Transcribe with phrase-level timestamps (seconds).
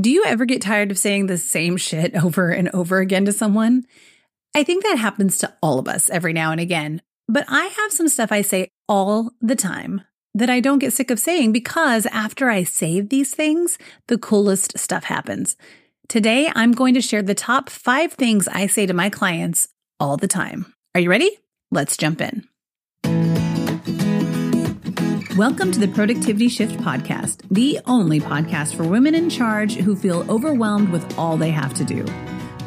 [0.00, 3.32] Do you ever get tired of saying the same shit over and over again to
[3.32, 3.84] someone?
[4.54, 7.92] I think that happens to all of us every now and again, but I have
[7.92, 10.02] some stuff I say all the time
[10.34, 13.78] that I don't get sick of saying because after I say these things,
[14.08, 15.56] the coolest stuff happens.
[16.08, 19.68] Today, I'm going to share the top five things I say to my clients
[20.00, 20.72] all the time.
[20.94, 21.30] Are you ready?
[21.70, 23.39] Let's jump in.
[25.36, 30.28] Welcome to the Productivity Shift Podcast, the only podcast for women in charge who feel
[30.28, 32.02] overwhelmed with all they have to do.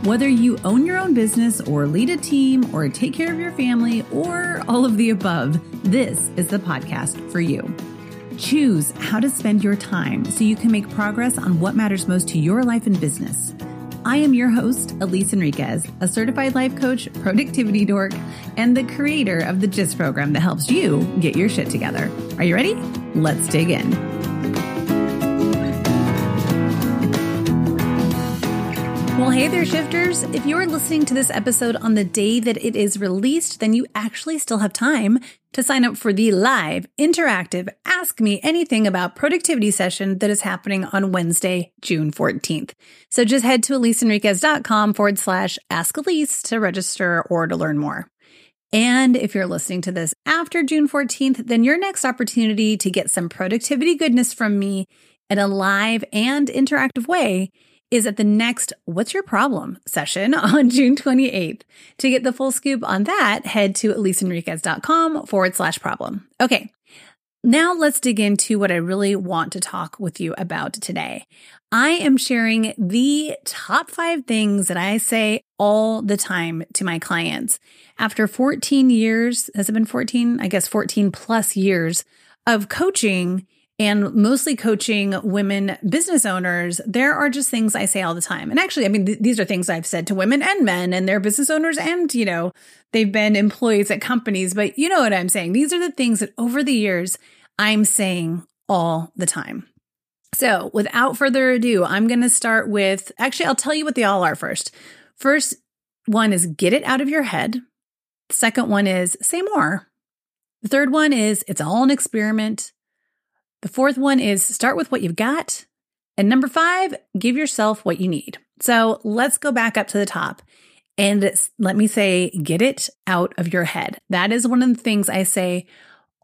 [0.04, 3.52] Whether you own your own business or lead a team or take care of your
[3.52, 7.76] family or all of the above, this is the podcast for you.
[8.38, 12.30] Choose how to spend your time so you can make progress on what matters most
[12.30, 13.54] to your life and business.
[14.06, 18.12] I am your host, Elise Enriquez, a certified life coach, productivity dork,
[18.58, 22.12] and the creator of the GIST program that helps you get your shit together.
[22.38, 22.76] Are you ready?
[23.16, 24.23] Let's dig in.
[29.16, 30.24] Well, hey there, shifters.
[30.24, 33.86] If you're listening to this episode on the day that it is released, then you
[33.94, 35.20] actually still have time
[35.54, 40.42] to sign up for the live, interactive Ask Me Anything About Productivity session that is
[40.42, 42.72] happening on Wednesday, June 14th.
[43.12, 48.08] So just head to eliseenriquez.com forward slash ask Elise to register or to learn more.
[48.74, 53.12] And if you're listening to this after June 14th, then your next opportunity to get
[53.12, 54.88] some productivity goodness from me
[55.30, 57.52] in a live and interactive way
[57.94, 61.62] is at the next What's Your Problem session on June 28th.
[62.00, 66.28] To get the full scoop on that, head to eliseenriquez.com forward slash problem.
[66.42, 66.72] Okay.
[67.44, 71.26] Now let's dig into what I really want to talk with you about today.
[71.72, 77.00] I am sharing the top five things that I say all the time to my
[77.00, 77.60] clients.
[78.00, 80.40] After 14 years, has it been 14?
[80.40, 82.06] I guess 14 plus years
[82.48, 83.46] of coaching
[83.80, 88.52] and mostly coaching women business owners, there are just things I say all the time.
[88.52, 91.08] And actually, I mean, th- these are things I've said to women and men and
[91.08, 92.54] they're business owners and, you know,
[92.92, 95.54] they've been employees at companies, but you know what I'm saying.
[95.54, 97.18] These are the things that over the years
[97.58, 99.68] I'm saying all the time.
[100.34, 104.04] So without further ado, I'm going to start with actually, I'll tell you what they
[104.04, 104.72] all are first.
[105.18, 105.56] First
[106.06, 107.62] one is get it out of your head.
[108.30, 109.88] Second one is say more.
[110.62, 112.72] The third one is it's all an experiment.
[113.64, 115.66] The fourth one is start with what you've got.
[116.18, 118.38] And number five, give yourself what you need.
[118.60, 120.42] So let's go back up to the top.
[120.98, 124.00] And let me say, get it out of your head.
[124.10, 125.66] That is one of the things I say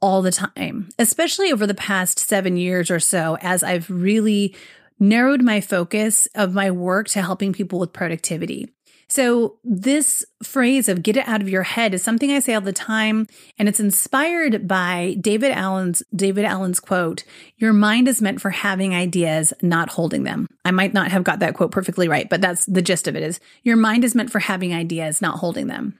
[0.01, 4.53] all the time, especially over the past seven years or so, as I've really
[4.99, 8.67] narrowed my focus of my work to helping people with productivity.
[9.09, 12.61] So this phrase of get it out of your head is something I say all
[12.61, 13.25] the time.
[13.57, 17.23] And it's inspired by David Allen's, David Allen's quote,
[17.57, 20.47] your mind is meant for having ideas, not holding them.
[20.63, 23.23] I might not have got that quote perfectly right, but that's the gist of it
[23.23, 25.99] is your mind is meant for having ideas, not holding them.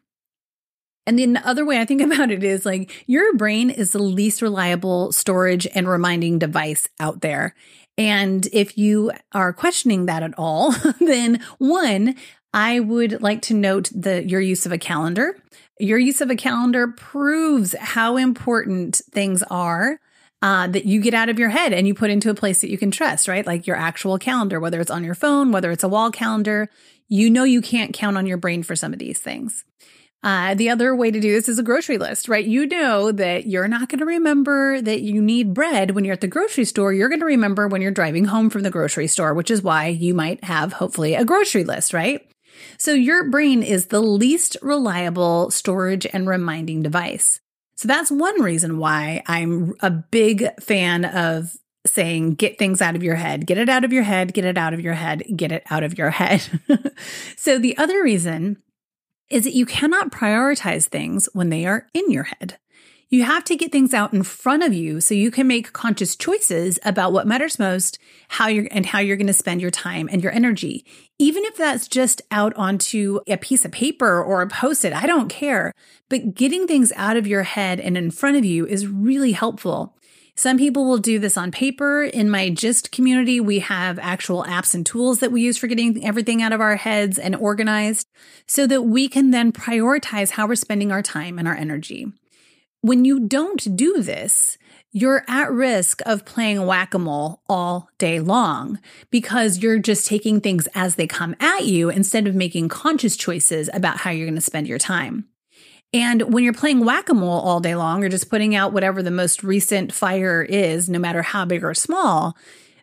[1.08, 4.04] And then the other way I think about it is like your brain is the
[4.04, 7.56] least reliable storage and reminding device out there.
[7.98, 10.72] And if you are questioning that at all,
[11.02, 12.16] then one,
[12.54, 15.38] I would like to note the your use of a calendar.
[15.80, 20.00] Your use of a calendar proves how important things are
[20.42, 22.70] uh, that you get out of your head and you put into a place that
[22.70, 23.46] you can trust, right?
[23.46, 26.70] Like your actual calendar, whether it's on your phone, whether it's a wall calendar,
[27.08, 29.64] you know you can't count on your brain for some of these things.
[30.22, 32.46] Uh, the other way to do this is a grocery list, right?
[32.46, 36.22] You know that you're not going to remember that you need bread when you're at
[36.22, 36.92] the grocery store.
[36.92, 39.88] You're going to remember when you're driving home from the grocery store, which is why
[39.88, 42.26] you might have hopefully a grocery list, right?
[42.78, 47.40] So your brain is the least reliable storage and reminding device.
[47.76, 51.56] So that's one reason why I'm a big fan of
[51.86, 54.58] saying, get things out of your head, get it out of your head, get it
[54.58, 56.42] out of your head, get it out of your head.
[57.38, 58.62] so the other reason
[59.30, 62.58] is that you cannot prioritize things when they are in your head.
[63.12, 66.16] You have to get things out in front of you so you can make conscious
[66.16, 67.98] choices about what matters most,
[68.28, 70.86] how you're and how you're going to spend your time and your energy.
[71.18, 75.28] Even if that's just out onto a piece of paper or a post-it, I don't
[75.28, 75.74] care.
[76.08, 79.96] But getting things out of your head and in front of you is really helpful.
[80.36, 82.04] Some people will do this on paper.
[82.04, 86.06] In my GIST community, we have actual apps and tools that we use for getting
[86.06, 88.06] everything out of our heads and organized
[88.46, 92.06] so that we can then prioritize how we're spending our time and our energy.
[92.82, 94.58] When you don't do this,
[94.92, 98.80] you're at risk of playing whack a mole all day long
[99.12, 103.70] because you're just taking things as they come at you instead of making conscious choices
[103.74, 105.26] about how you're going to spend your time.
[105.92, 109.04] And when you're playing whack a mole all day long or just putting out whatever
[109.04, 112.38] the most recent fire is, no matter how big or small,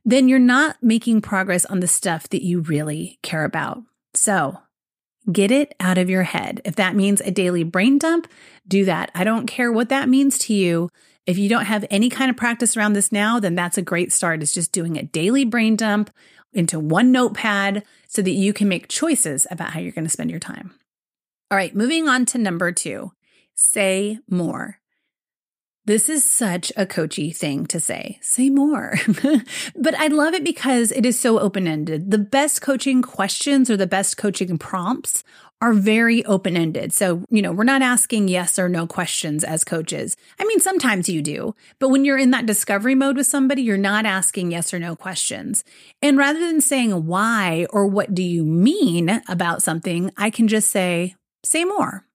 [0.05, 3.83] then you're not making progress on the stuff that you really care about.
[4.15, 4.59] So
[5.31, 6.61] get it out of your head.
[6.65, 8.29] If that means a daily brain dump,
[8.67, 9.11] do that.
[9.15, 10.91] I don't care what that means to you.
[11.27, 14.13] If you don't have any kind of practice around this now, then that's a great
[14.13, 14.43] start.
[14.43, 16.11] It's just doing a daily brain dump
[16.53, 20.31] into one notepad so that you can make choices about how you're going to spend
[20.31, 20.73] your time.
[21.51, 23.13] All right, moving on to number two
[23.55, 24.79] say more.
[25.87, 28.19] This is such a coachy thing to say.
[28.21, 28.99] Say more.
[29.77, 32.11] but I love it because it is so open ended.
[32.11, 35.23] The best coaching questions or the best coaching prompts
[35.63, 36.93] are very open ended.
[36.93, 40.17] So, you know, we're not asking yes or no questions as coaches.
[40.41, 43.79] I mean, sometimes you do, but when you're in that discovery mode with somebody, you're
[43.79, 45.63] not asking yes or no questions.
[46.03, 50.69] And rather than saying why or what do you mean about something, I can just
[50.69, 52.07] say, say more.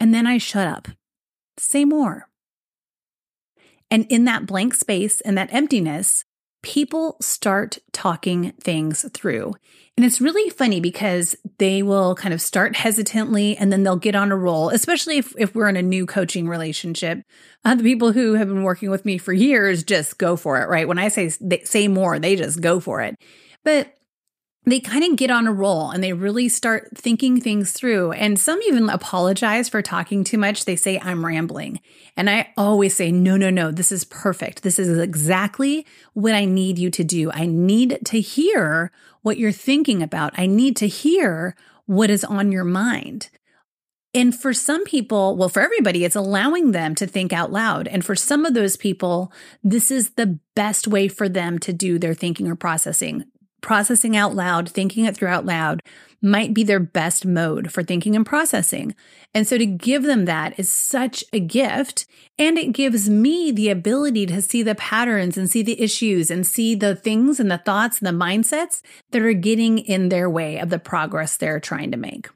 [0.00, 0.88] And then I shut up.
[1.56, 2.28] Say more.
[3.90, 6.24] And in that blank space and that emptiness,
[6.62, 9.54] people start talking things through.
[9.96, 14.14] And it's really funny because they will kind of start hesitantly and then they'll get
[14.14, 17.22] on a roll, especially if, if we're in a new coaching relationship.
[17.64, 20.68] Uh, the people who have been working with me for years just go for it,
[20.68, 20.86] right?
[20.86, 23.16] When I say say more, they just go for it.
[23.64, 23.92] But
[24.72, 28.12] they kind of get on a roll and they really start thinking things through.
[28.12, 30.64] And some even apologize for talking too much.
[30.64, 31.80] They say, I'm rambling.
[32.16, 34.62] And I always say, no, no, no, this is perfect.
[34.62, 37.30] This is exactly what I need you to do.
[37.30, 38.90] I need to hear
[39.22, 40.34] what you're thinking about.
[40.36, 41.54] I need to hear
[41.86, 43.30] what is on your mind.
[44.14, 47.86] And for some people, well, for everybody, it's allowing them to think out loud.
[47.86, 49.32] And for some of those people,
[49.62, 53.24] this is the best way for them to do their thinking or processing
[53.60, 55.82] processing out loud, thinking it through out loud
[56.20, 58.94] might be their best mode for thinking and processing.
[59.34, 62.06] And so to give them that is such a gift.
[62.38, 66.46] And it gives me the ability to see the patterns and see the issues and
[66.46, 70.58] see the things and the thoughts and the mindsets that are getting in their way
[70.58, 72.28] of the progress they're trying to make.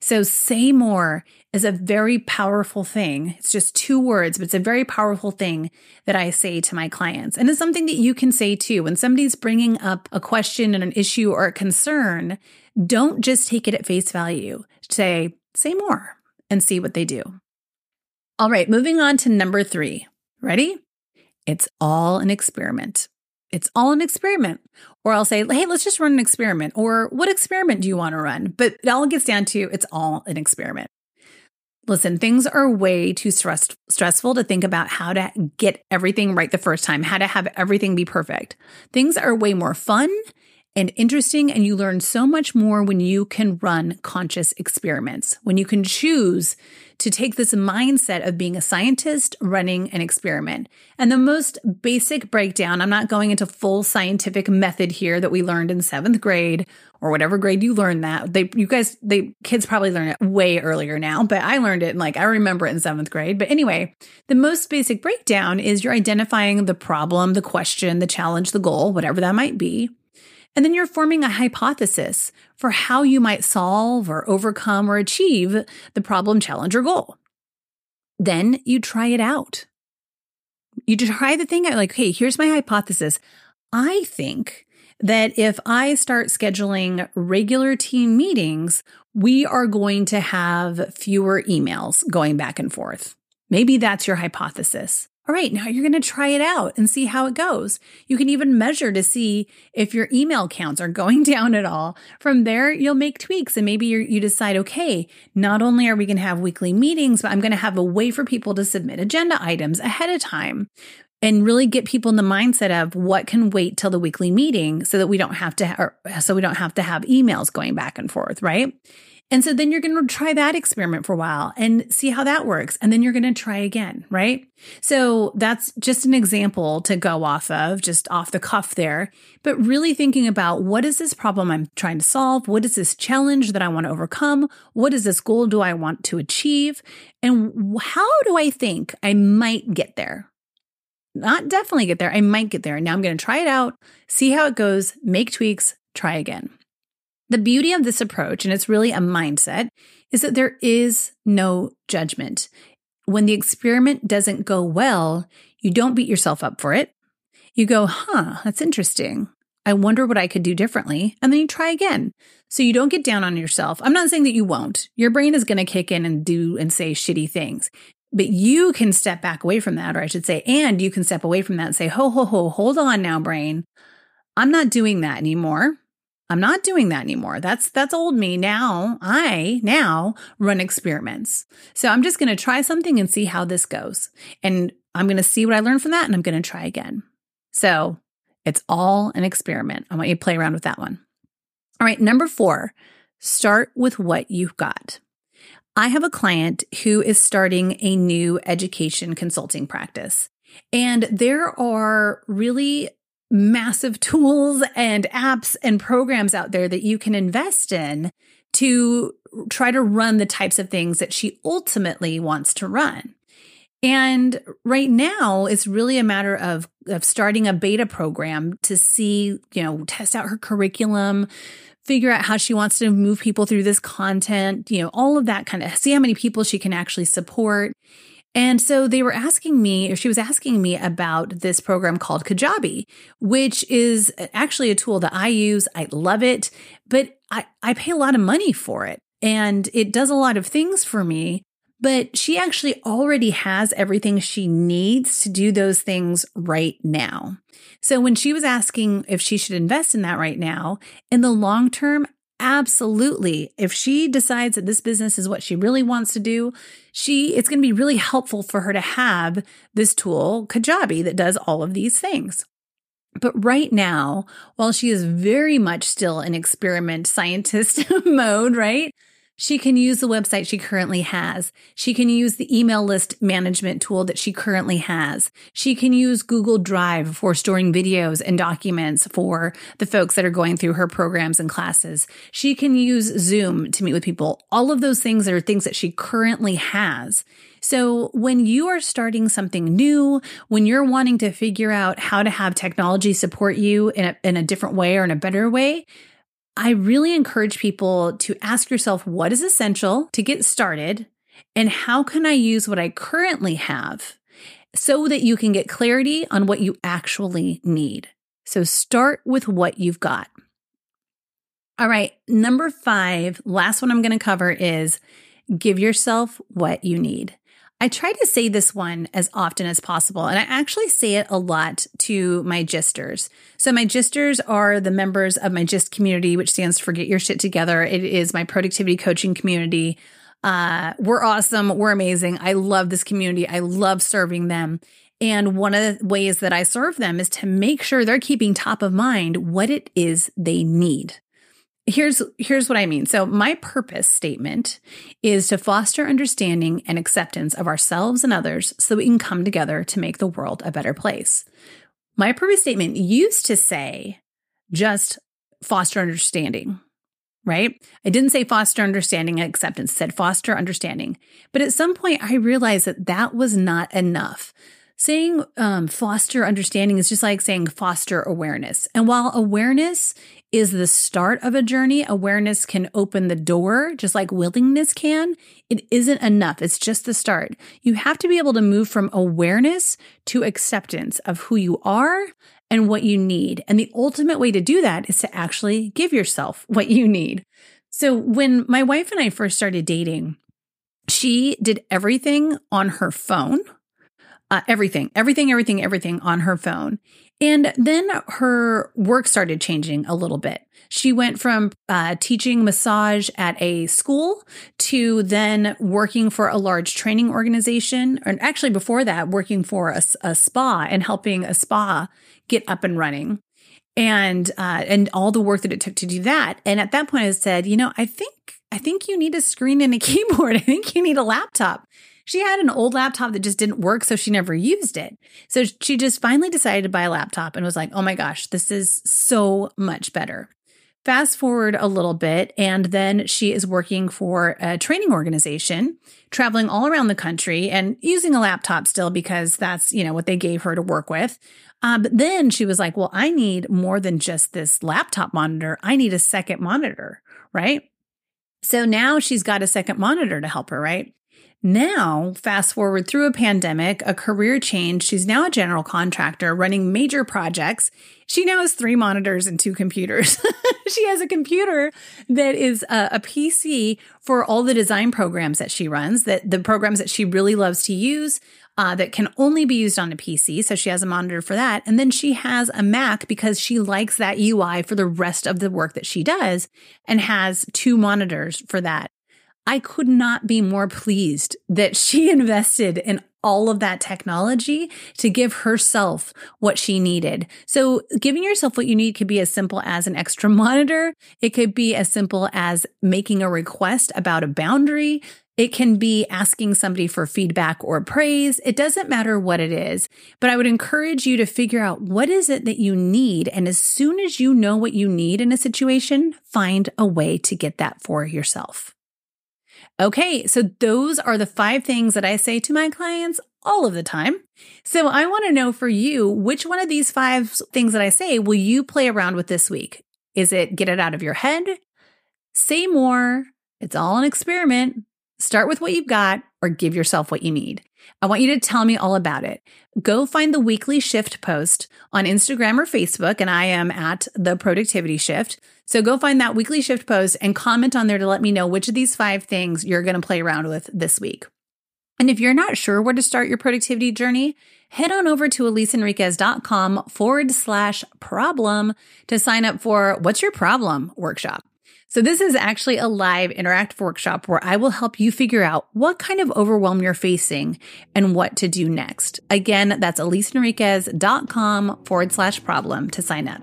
[0.00, 3.34] So say more is a very powerful thing.
[3.38, 5.70] It's just two words, but it's a very powerful thing
[6.06, 7.36] that I say to my clients.
[7.36, 8.84] And it's something that you can say too.
[8.84, 12.38] When somebody's bringing up a question and an issue or a concern,
[12.86, 14.64] don't just take it at face value.
[14.88, 16.16] Say, say more
[16.48, 17.22] and see what they do.
[18.38, 20.06] All right, moving on to number three.
[20.40, 20.76] Ready?
[21.44, 23.08] It's all an experiment.
[23.50, 24.60] It's all an experiment.
[25.04, 26.74] Or I'll say, hey, let's just run an experiment.
[26.76, 28.54] Or what experiment do you want to run?
[28.56, 30.90] But it all gets down to it's all an experiment.
[31.86, 36.50] Listen, things are way too stress- stressful to think about how to get everything right
[36.50, 38.56] the first time, how to have everything be perfect.
[38.92, 40.10] Things are way more fun
[40.78, 45.56] and interesting, and you learn so much more when you can run conscious experiments, when
[45.56, 46.54] you can choose
[46.98, 50.68] to take this mindset of being a scientist running an experiment.
[50.96, 55.42] And the most basic breakdown, I'm not going into full scientific method here that we
[55.42, 56.64] learned in seventh grade
[57.00, 58.32] or whatever grade you learned that.
[58.32, 61.90] They, you guys, they kids probably learn it way earlier now, but I learned it
[61.90, 63.36] in like, I remember it in seventh grade.
[63.36, 63.96] But anyway,
[64.28, 68.92] the most basic breakdown is you're identifying the problem, the question, the challenge, the goal,
[68.92, 69.90] whatever that might be.
[70.56, 75.64] And then you're forming a hypothesis for how you might solve or overcome or achieve
[75.94, 77.16] the problem, challenge, or goal.
[78.18, 79.66] Then you try it out.
[80.86, 83.20] You try the thing out like, hey, here's my hypothesis.
[83.72, 84.66] I think
[85.00, 88.82] that if I start scheduling regular team meetings,
[89.14, 93.14] we are going to have fewer emails going back and forth.
[93.50, 95.08] Maybe that's your hypothesis.
[95.28, 97.78] All right, now you're going to try it out and see how it goes.
[98.06, 101.98] You can even measure to see if your email counts are going down at all.
[102.18, 106.16] From there, you'll make tweaks and maybe you decide, okay, not only are we going
[106.16, 109.00] to have weekly meetings, but I'm going to have a way for people to submit
[109.00, 110.70] agenda items ahead of time
[111.20, 114.82] and really get people in the mindset of what can wait till the weekly meeting
[114.82, 117.98] so that we don't have to, so we don't have to have emails going back
[117.98, 118.72] and forth, right?
[119.30, 122.24] And so then you're going to try that experiment for a while and see how
[122.24, 122.78] that works.
[122.80, 124.46] And then you're going to try again, right?
[124.80, 129.12] So that's just an example to go off of, just off the cuff there.
[129.42, 132.48] But really thinking about what is this problem I'm trying to solve?
[132.48, 134.48] What is this challenge that I want to overcome?
[134.72, 136.82] What is this goal do I want to achieve?
[137.22, 140.30] And how do I think I might get there?
[141.14, 142.12] Not definitely get there.
[142.12, 142.80] I might get there.
[142.80, 143.74] Now I'm going to try it out,
[144.06, 146.50] see how it goes, make tweaks, try again.
[147.30, 149.68] The beauty of this approach, and it's really a mindset,
[150.10, 152.48] is that there is no judgment.
[153.04, 155.28] When the experiment doesn't go well,
[155.60, 156.92] you don't beat yourself up for it.
[157.54, 159.28] You go, huh, that's interesting.
[159.66, 161.16] I wonder what I could do differently.
[161.20, 162.12] And then you try again.
[162.48, 163.80] So you don't get down on yourself.
[163.82, 164.88] I'm not saying that you won't.
[164.96, 167.68] Your brain is going to kick in and do and say shitty things.
[168.10, 171.04] But you can step back away from that, or I should say, and you can
[171.04, 173.64] step away from that and say, ho, ho, ho, hold on now, brain.
[174.34, 175.74] I'm not doing that anymore.
[176.30, 177.40] I'm not doing that anymore.
[177.40, 178.36] That's that's old me.
[178.36, 181.46] Now I now run experiments.
[181.74, 184.10] So I'm just going to try something and see how this goes.
[184.42, 186.64] And I'm going to see what I learn from that and I'm going to try
[186.64, 187.02] again.
[187.52, 187.98] So
[188.44, 189.86] it's all an experiment.
[189.90, 191.00] I want you to play around with that one.
[191.80, 192.72] All right, number 4,
[193.20, 194.98] start with what you've got.
[195.76, 200.28] I have a client who is starting a new education consulting practice.
[200.72, 202.90] And there are really
[203.30, 208.10] massive tools and apps and programs out there that you can invest in
[208.54, 209.14] to
[209.50, 213.14] try to run the types of things that she ultimately wants to run.
[213.82, 219.38] And right now, it's really a matter of, of starting a beta program to see,
[219.52, 221.28] you know, test out her curriculum,
[221.84, 225.26] figure out how she wants to move people through this content, you know, all of
[225.26, 227.72] that kind of see how many people she can actually support.
[228.34, 232.24] And so they were asking me, or she was asking me about this program called
[232.24, 232.84] Kajabi,
[233.20, 235.66] which is actually a tool that I use.
[235.74, 236.50] I love it,
[236.86, 240.36] but I, I pay a lot of money for it and it does a lot
[240.36, 241.42] of things for me.
[241.80, 247.38] But she actually already has everything she needs to do those things right now.
[247.80, 250.78] So when she was asking if she should invest in that right now,
[251.12, 252.06] in the long term,
[252.40, 253.50] Absolutely.
[253.58, 256.52] If she decides that this business is what she really wants to do,
[256.92, 261.16] she it's going to be really helpful for her to have this tool, Kajabi, that
[261.16, 262.44] does all of these things.
[263.20, 264.26] But right now,
[264.56, 268.94] while she is very much still in experiment scientist mode, right?
[269.40, 271.52] She can use the website she currently has.
[271.76, 275.30] She can use the email list management tool that she currently has.
[275.52, 280.30] She can use Google Drive for storing videos and documents for the folks that are
[280.30, 282.08] going through her programs and classes.
[282.32, 284.42] She can use Zoom to meet with people.
[284.50, 287.24] All of those things are things that she currently has.
[287.60, 292.30] So when you are starting something new, when you're wanting to figure out how to
[292.30, 295.86] have technology support you in a, in a different way or in a better way,
[296.58, 301.06] I really encourage people to ask yourself what is essential to get started
[301.54, 304.18] and how can I use what I currently have
[304.74, 308.08] so that you can get clarity on what you actually need.
[308.44, 310.30] So start with what you've got.
[311.78, 314.98] All right, number five, last one I'm going to cover is
[315.56, 317.38] give yourself what you need.
[317.80, 321.28] I try to say this one as often as possible, and I actually say it
[321.30, 323.30] a lot to my gisters.
[323.56, 327.20] So, my gisters are the members of my gist community, which stands for Get Your
[327.20, 327.84] Shit Together.
[327.84, 329.96] It is my productivity coaching community.
[330.42, 331.68] Uh, we're awesome.
[331.76, 332.38] We're amazing.
[332.40, 333.46] I love this community.
[333.46, 334.80] I love serving them.
[335.20, 338.54] And one of the ways that I serve them is to make sure they're keeping
[338.54, 341.20] top of mind what it is they need
[341.88, 343.06] here's here's what I mean.
[343.06, 344.80] So my purpose statement
[345.22, 349.84] is to foster understanding and acceptance of ourselves and others so we can come together
[349.84, 351.44] to make the world a better place.
[352.16, 354.20] My purpose statement used to say
[354.70, 355.18] just
[355.62, 356.78] foster understanding,
[357.44, 357.74] right?
[358.04, 361.18] I didn't say foster understanding and acceptance, said foster understanding.
[361.52, 364.52] But at some point I realized that that was not enough.
[364.98, 368.88] Saying um, foster understanding is just like saying foster awareness.
[368.94, 370.12] And while awareness
[370.50, 372.04] is the start of a journey.
[372.08, 375.34] Awareness can open the door, just like willingness can.
[375.68, 376.62] It isn't enough.
[376.62, 377.54] It's just the start.
[377.82, 382.18] You have to be able to move from awareness to acceptance of who you are
[382.70, 383.62] and what you need.
[383.68, 387.44] And the ultimate way to do that is to actually give yourself what you need.
[387.90, 390.36] So when my wife and I first started dating,
[391.08, 393.60] she did everything on her phone.
[394.50, 396.98] Uh, everything, everything, everything, everything on her phone.
[397.40, 400.62] And then her work started changing a little bit.
[400.88, 404.42] She went from uh, teaching massage at a school
[404.78, 410.02] to then working for a large training organization, or actually before that, working for a,
[410.22, 412.08] a spa and helping a spa
[412.48, 413.40] get up and running,
[413.96, 416.60] and uh, and all the work that it took to do that.
[416.64, 419.40] And at that point, I said, you know, I think I think you need a
[419.40, 420.56] screen and a keyboard.
[420.56, 421.86] I think you need a laptop.
[422.28, 425.18] She had an old laptop that just didn't work, so she never used it.
[425.48, 428.48] So she just finally decided to buy a laptop and was like, oh my gosh,
[428.48, 430.50] this is so much better.
[431.06, 435.96] Fast forward a little bit, and then she is working for a training organization,
[436.30, 440.26] traveling all around the country and using a laptop still because that's, you know, what
[440.26, 441.38] they gave her to work with.
[441.82, 445.78] Uh, but then she was like, well, I need more than just this laptop monitor.
[445.82, 447.22] I need a second monitor,
[447.54, 447.84] right?
[448.62, 451.14] So now she's got a second monitor to help her, right?
[451.60, 455.02] Now, fast forward through a pandemic, a career change.
[455.02, 457.90] She's now a general contractor running major projects.
[458.28, 460.40] She now has three monitors and two computers.
[460.88, 461.90] she has a computer
[462.28, 466.60] that is a, a, PC for all the design programs that she runs, that the
[466.60, 468.40] programs that she really loves to use.
[468.76, 470.62] Uh, that can only be used on a PC.
[470.62, 471.82] So she has a monitor for that.
[471.84, 475.58] And then she has a Mac because she likes that UI for the rest of
[475.58, 476.68] the work that she does
[477.04, 479.10] and has two monitors for that.
[479.68, 485.28] I could not be more pleased that she invested in all of that technology to
[485.28, 487.46] give herself what she needed.
[487.66, 491.12] So giving yourself what you need could be as simple as an extra monitor.
[491.42, 495.22] It could be as simple as making a request about a boundary.
[495.58, 498.60] It can be asking somebody for feedback or praise.
[498.64, 500.08] It doesn't matter what it is,
[500.40, 503.48] but I would encourage you to figure out what is it that you need.
[503.48, 507.36] And as soon as you know what you need in a situation, find a way
[507.38, 508.94] to get that for yourself.
[510.00, 513.94] Okay, so those are the five things that I say to my clients all of
[513.94, 514.36] the time.
[514.84, 518.08] So I want to know for you, which one of these five things that I
[518.08, 520.04] say will you play around with this week?
[520.34, 521.64] Is it get it out of your head?
[522.54, 523.44] Say more.
[523.80, 525.04] It's all an experiment.
[525.38, 527.82] Start with what you've got or give yourself what you need.
[528.20, 529.62] I want you to tell me all about it.
[530.00, 534.56] Go find the weekly shift post on Instagram or Facebook, and I am at the
[534.56, 535.60] productivity shift.
[535.86, 538.66] So go find that weekly shift post and comment on there to let me know
[538.66, 541.46] which of these five things you're going to play around with this week.
[542.18, 544.56] And if you're not sure where to start your productivity journey,
[544.88, 548.94] head on over to eliseenriquez.com forward slash problem
[549.28, 551.64] to sign up for What's Your Problem workshop.
[552.10, 555.88] So this is actually a live interactive workshop where I will help you figure out
[555.92, 557.78] what kind of overwhelm you're facing
[558.14, 559.40] and what to do next.
[559.50, 563.60] Again, that's eliseenriquez.com forward slash problem to sign up.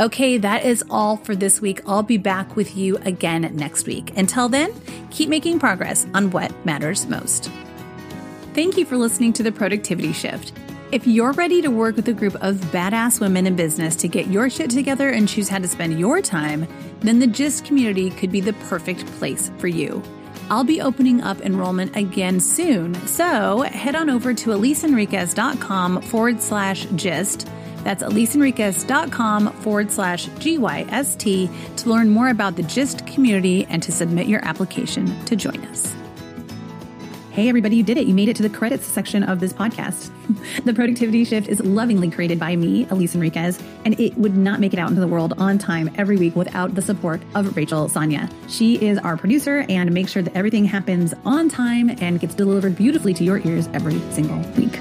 [0.00, 1.80] Okay, that is all for this week.
[1.86, 4.16] I'll be back with you again next week.
[4.16, 4.72] Until then,
[5.10, 7.50] keep making progress on what matters most.
[8.54, 10.52] Thank you for listening to the Productivity Shift.
[10.94, 14.28] If you're ready to work with a group of badass women in business to get
[14.28, 16.68] your shit together and choose how to spend your time,
[17.00, 20.00] then the GIST community could be the perfect place for you.
[20.50, 26.86] I'll be opening up enrollment again soon, so head on over to eliseenriquez.com forward slash
[26.94, 27.48] GIST.
[27.82, 34.28] That's eliseenriquez.com forward slash GYST to learn more about the GIST community and to submit
[34.28, 35.92] your application to join us.
[37.34, 38.06] Hey, everybody, you did it.
[38.06, 40.08] You made it to the credits section of this podcast.
[40.64, 44.72] the Productivity Shift is lovingly created by me, Elise Enriquez, and it would not make
[44.72, 48.32] it out into the world on time every week without the support of Rachel Sanya.
[48.46, 52.76] She is our producer and makes sure that everything happens on time and gets delivered
[52.76, 54.78] beautifully to your ears every single week.